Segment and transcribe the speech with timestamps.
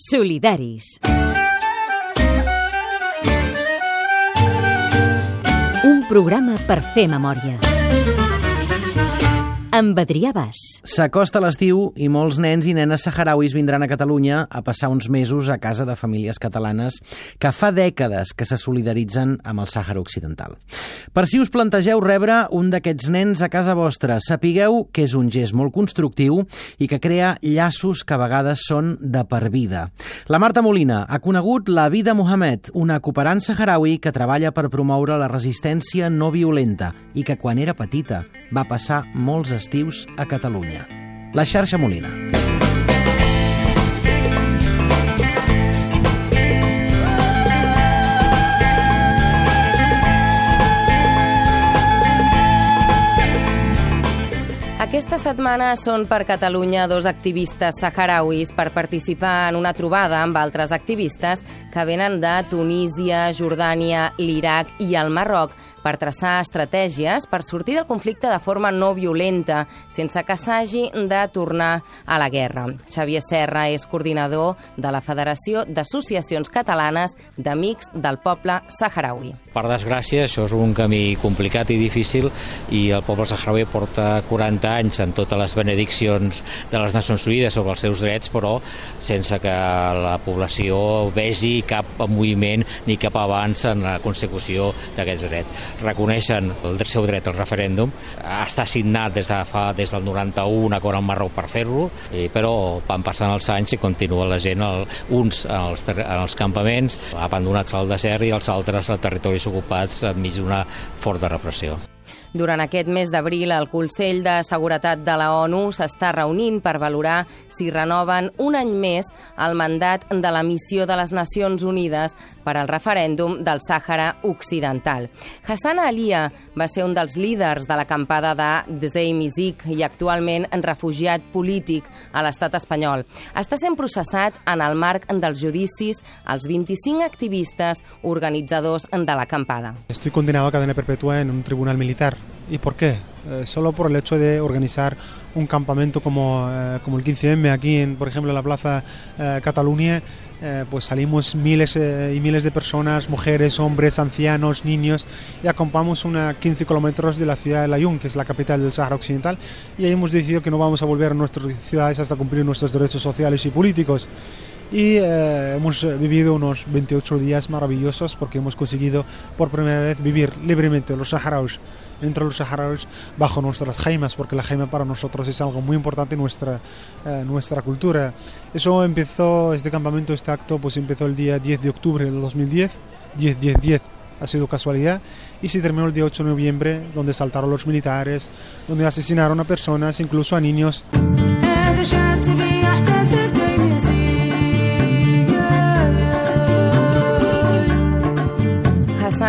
[0.00, 1.00] Solidaris.
[5.82, 7.58] Un programa per fer memòria.
[9.68, 10.56] Amb Adrià Bas.
[10.88, 15.50] S'acosta l'estiu i molts nens i nenes saharauis vindran a Catalunya a passar uns mesos
[15.52, 16.96] a casa de famílies catalanes
[17.36, 20.56] que fa dècades que se solidaritzen amb el Sàhara Occidental.
[21.12, 25.28] Per si us plantegeu rebre un d'aquests nens a casa vostra, sapigueu que és un
[25.28, 26.40] gest molt constructiu
[26.80, 29.90] i que crea llaços que a vegades són de per vida.
[30.32, 35.20] La Marta Molina ha conegut la vida Mohamed, una cooperant saharaui que treballa per promoure
[35.20, 40.86] la resistència no violenta i que quan era petita va passar molts estius a Catalunya.
[41.34, 42.28] La xarxa Molina.
[54.88, 60.72] Aquesta setmana són per Catalunya dos activistes saharauis per participar en una trobada amb altres
[60.72, 61.42] activistes
[61.78, 67.86] que venen de Tunísia, Jordània, l'Iraq i el Marroc per traçar estratègies per sortir del
[67.88, 72.66] conflicte de forma no violenta, sense que s'hagi de tornar a la guerra.
[72.90, 79.34] Xavier Serra és coordinador de la Federació d'Associacions Catalanes d'Amics del Poble Saharaui.
[79.54, 82.28] Per desgràcia, això és un camí complicat i difícil
[82.74, 87.56] i el poble saharaui porta 40 anys en totes les benediccions de les Nacions Unides
[87.56, 88.58] sobre els seus drets, però
[88.98, 89.54] sense que
[89.98, 90.78] la població
[91.14, 97.26] vegi cap moviment ni cap avanç en la consecució d'aquests drets reconeixen el seu dret
[97.28, 97.92] al referèndum.
[98.18, 101.88] Està signat des, de fa, des del 91 un acord amb Marroc per fer-lo,
[102.32, 102.52] però
[102.88, 104.86] van passant els anys i continua la gent, el,
[105.18, 110.64] uns en els campaments abandonats al desert i els altres a territoris ocupats enmig d'una
[111.04, 111.78] forta repressió.
[112.34, 117.22] Durant aquest mes d'abril, el Consell de Seguretat de la ONU s'està reunint per valorar
[117.48, 119.08] si renoven un any més
[119.40, 122.12] el mandat de la missió de les Nacions Unides
[122.44, 125.08] per al referèndum del Sàhara Occidental.
[125.48, 126.26] Hassan Alia
[126.58, 128.34] va ser un dels líders de l'acampada
[128.68, 133.06] de Mizik i actualment en refugiat polític a l'estat espanyol.
[133.34, 139.74] Està sent processat en el marc dels judicis als 25 activistes organitzadors de l'acampada.
[139.88, 142.17] Estoy condenado a cadena perpetua en un tribunal militar.
[142.50, 142.96] ¿Y por qué?
[143.28, 144.96] Eh, solo por el hecho de organizar
[145.34, 148.82] un campamento como, eh, el 15M aquí, en, por ejemplo, en la Plaza
[149.18, 150.02] eh, Cataluña,
[150.40, 155.06] eh, pues salimos miles y miles de personas, mujeres, hombres, ancianos, niños,
[155.42, 158.72] y acompamos una 15 kilómetros de la ciudad de Layún, que es la capital del
[158.72, 159.36] Sahara Occidental,
[159.76, 162.72] y ahí hemos decidido que no vamos a volver a nuestras ciudades hasta cumplir nuestros
[162.72, 164.08] derechos sociales y políticos
[164.70, 169.04] y eh, hemos vivido unos 28 días maravillosos porque hemos conseguido
[169.36, 171.58] por primera vez vivir libremente los saharauis
[172.02, 172.86] entre los saharauis
[173.16, 176.60] bajo nuestras jaimas porque la jaima para nosotros es algo muy importante en nuestra,
[177.04, 178.12] eh, nuestra cultura.
[178.52, 182.70] Eso empezó, este campamento, este acto, pues empezó el día 10 de octubre del 2010,
[183.16, 183.82] 10, 10, 10
[184.20, 185.00] ha sido casualidad,
[185.40, 188.30] y se terminó el día 8 de noviembre, donde saltaron los militares,
[188.66, 190.84] donde asesinaron a personas, incluso a niños.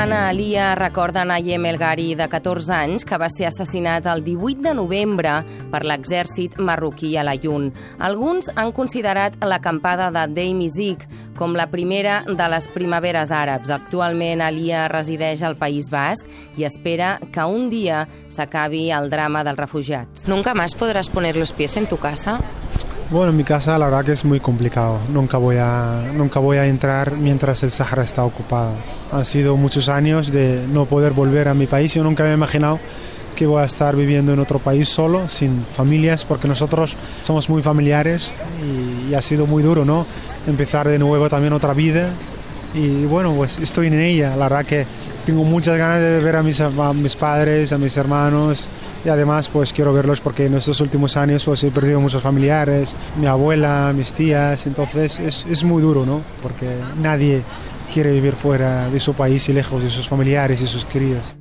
[0.10, 4.72] Hassan Alia recorda Nayem Elgari, de 14 anys, que va ser assassinat el 18 de
[4.74, 5.36] novembre
[5.70, 7.68] per l'exèrcit marroquí a la Llun.
[8.02, 10.98] Alguns han considerat l'acampada de Dei
[11.38, 13.70] com la primera de les primaveres àrabs.
[13.70, 16.26] Actualment Alia resideix al País Basc
[16.58, 20.28] i espera que un dia s'acabi el drama dels refugiats.
[20.28, 22.40] ¿Nunca más podrás poner los pies en tu casa?
[23.12, 25.00] Bueno, en mi casa la verdad que es muy complicado.
[25.12, 28.74] Nunca voy a, nunca voy a entrar mientras el Sahara está ocupado.
[29.12, 31.92] Han sido muchos años de no poder volver a mi país.
[31.96, 32.80] Yo nunca he imaginado
[33.36, 37.64] que voy a estar viviendo en otro país solo, sin familias, porque nosotros somos muy
[37.64, 38.30] familiares
[38.64, 40.06] y, y ha sido muy duro, ¿no?
[40.46, 42.10] Empezar de nuevo también otra vida.
[42.76, 44.36] Y bueno, pues estoy en ella.
[44.36, 44.86] La verdad que
[45.26, 48.68] tengo muchas ganas de ver a mis, a mis padres, a mis hermanos,
[49.04, 52.96] y además pues quiero verlos porque en estos últimos años pues, he perdido muchos familiares,
[53.18, 56.22] mi abuela, mis tías, entonces es, es muy duro, ¿no?
[56.42, 56.68] Porque
[57.02, 57.44] nadie
[57.94, 61.36] quiere vivir fuera de su país y lejos de sus familiares y sus queridos.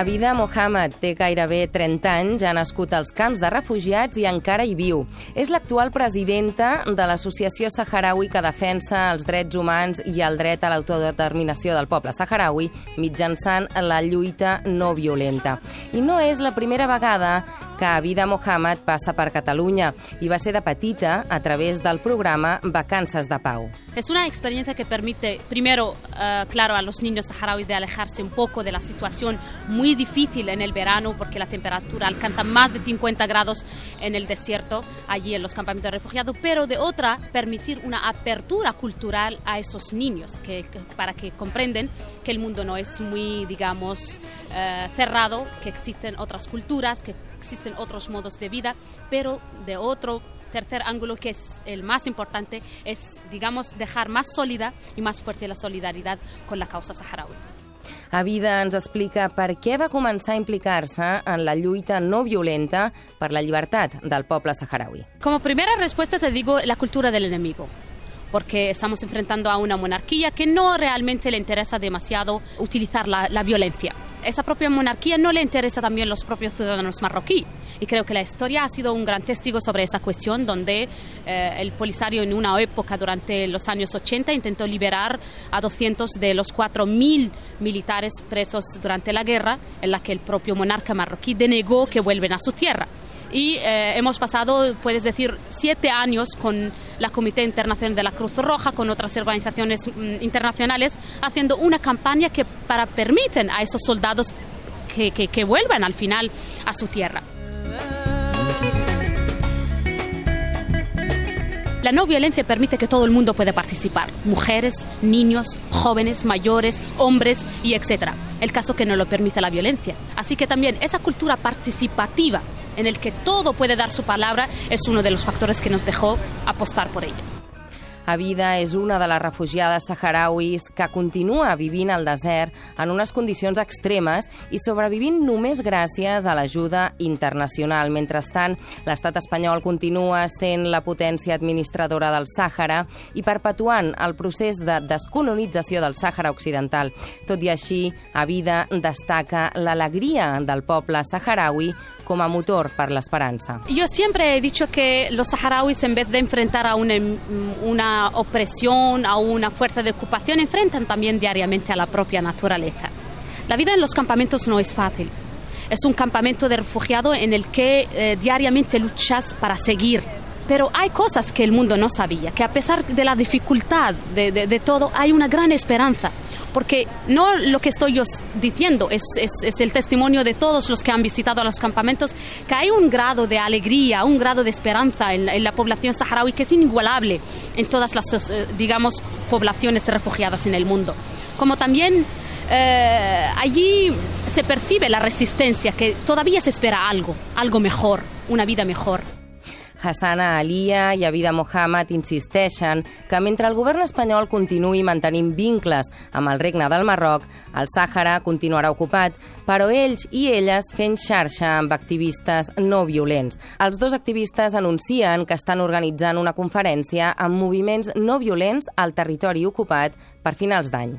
[0.00, 4.72] Abida Mohamed té gairebé 30 anys, ha nascut als camps de refugiats i encara hi
[4.78, 5.02] viu.
[5.36, 10.70] És l'actual presidenta de l'Associació Saharaui que defensa els drets humans i el dret a
[10.72, 15.58] l'autodeterminació del poble saharaui mitjançant la lluita no violenta.
[15.92, 17.42] I no és la primera vegada
[17.80, 22.58] que Abida Mohamed passa per Catalunya i va ser de petita a través del programa
[22.62, 23.70] Vacances de Pau.
[23.96, 28.28] Es una experiencia que permite, primero, uh, claro, a los niños saharauis de alejarse un
[28.28, 29.38] poco de la situación
[29.68, 33.64] muy difícil en el verano porque la temperatura alcanza más de 50 grados
[33.98, 38.74] en el desierto, allí en los campamentos de refugiados, pero de otra, permitir una apertura
[38.74, 40.66] cultural a esos niños que,
[40.96, 41.88] para que comprenden
[42.24, 47.74] que el mundo no es muy, digamos, uh, cerrado, que existen otras culturas, que existen
[47.76, 48.74] otros modos de vida,
[49.10, 50.22] pero de otro
[50.52, 55.48] tercer ángulo que es el más importante es, digamos, dejar más sólida y más fuerte
[55.48, 57.34] la solidaridad con la causa saharaui.
[58.12, 63.30] Avida ens explica per què va començar a implicar-se en la lluita no violenta per
[63.32, 65.06] la llibertat del poble saharaui.
[65.22, 67.68] Como primera respuesta te digo la cultura del enemigo
[68.30, 73.42] porque estamos enfrentando a una monarquía que no realmente le interesa demasiado utilizar la, la
[73.42, 73.94] violencia.
[74.24, 77.46] Esa propia monarquía no le interesa también los propios ciudadanos marroquíes.
[77.80, 80.88] Y creo que la historia ha sido un gran testigo sobre esa cuestión, donde
[81.26, 85.18] eh, el Polisario en una época durante los años 80 intentó liberar
[85.50, 87.30] a 200 de los 4.000
[87.60, 92.32] militares presos durante la guerra, en la que el propio monarca marroquí denegó que vuelven
[92.32, 92.86] a su tierra
[93.32, 98.36] y eh, hemos pasado, puedes decir, siete años con la Comité Internacional de la Cruz
[98.36, 104.28] Roja, con otras organizaciones mm, internacionales, haciendo una campaña que para permiten a esos soldados
[104.94, 106.30] que, que, que vuelvan al final
[106.64, 107.22] a su tierra.
[111.90, 117.44] La no violencia permite que todo el mundo pueda participar, mujeres, niños, jóvenes, mayores, hombres
[117.64, 118.14] y etcétera.
[118.40, 119.96] El caso que no lo permite la violencia.
[120.14, 122.42] Así que también esa cultura participativa
[122.76, 125.84] en el que todo puede dar su palabra es uno de los factores que nos
[125.84, 126.16] dejó
[126.46, 127.39] apostar por ella.
[128.10, 133.58] Abida és una de les refugiades saharauis que continua vivint al desert en unes condicions
[133.62, 137.92] extremes i sobrevivint només gràcies a l'ajuda internacional.
[137.94, 138.56] Mentrestant,
[138.88, 142.82] l'estat espanyol continua sent la potència administradora del Sàhara
[143.14, 146.90] i perpetuant el procés de descolonització del Sàhara Occidental.
[147.30, 151.70] Tot i així, Abida destaca l'alegria del poble saharaui
[152.10, 153.60] com a motor per l'esperança.
[153.68, 156.94] Yo siempre he dicho que los saharauis, en vez de enfrentar a una,
[157.62, 162.90] una opresión, a una fuerza de ocupación, enfrentan también diariamente a la propia naturaleza.
[163.48, 165.10] La vida en los campamentos no es fácil.
[165.68, 170.02] Es un campamento de refugiados en el que eh, diariamente luchas para seguir.
[170.50, 174.60] Pero hay cosas que el mundo no sabía, que a pesar de la dificultad de,
[174.64, 176.10] todo, hay una gran esperanza
[176.52, 178.02] porque no lo que estoy yo
[178.34, 179.00] diciendo es,
[179.60, 182.16] el testimonio de todos los que han visitado los campamentos,
[182.48, 186.32] que hay un grado de alegría, un grado de esperanza en, en la población saharaui
[186.32, 187.20] que es inigualable
[187.54, 188.94] en todas las, eh, digamos,
[189.30, 190.96] poblaciones refugiadas en el mundo.
[191.38, 192.04] Como también
[192.50, 193.92] eh, allí
[194.34, 199.19] se percibe la resistencia, que todavía se espera algo, algo mejor, una vida mejor.
[199.82, 206.32] Hassana Alia i Abida Mohamed insisteixen que mentre el govern espanyol continuï mantenint vincles amb
[206.32, 207.24] el regne del Marroc,
[207.56, 209.16] el Sàhara continuarà ocupat,
[209.48, 213.40] però ells i elles fent xarxa amb activistes no violents.
[213.58, 219.46] Els dos activistes anuncien que estan organitzant una conferència amb moviments no violents al territori
[219.48, 220.98] ocupat per finals d'any.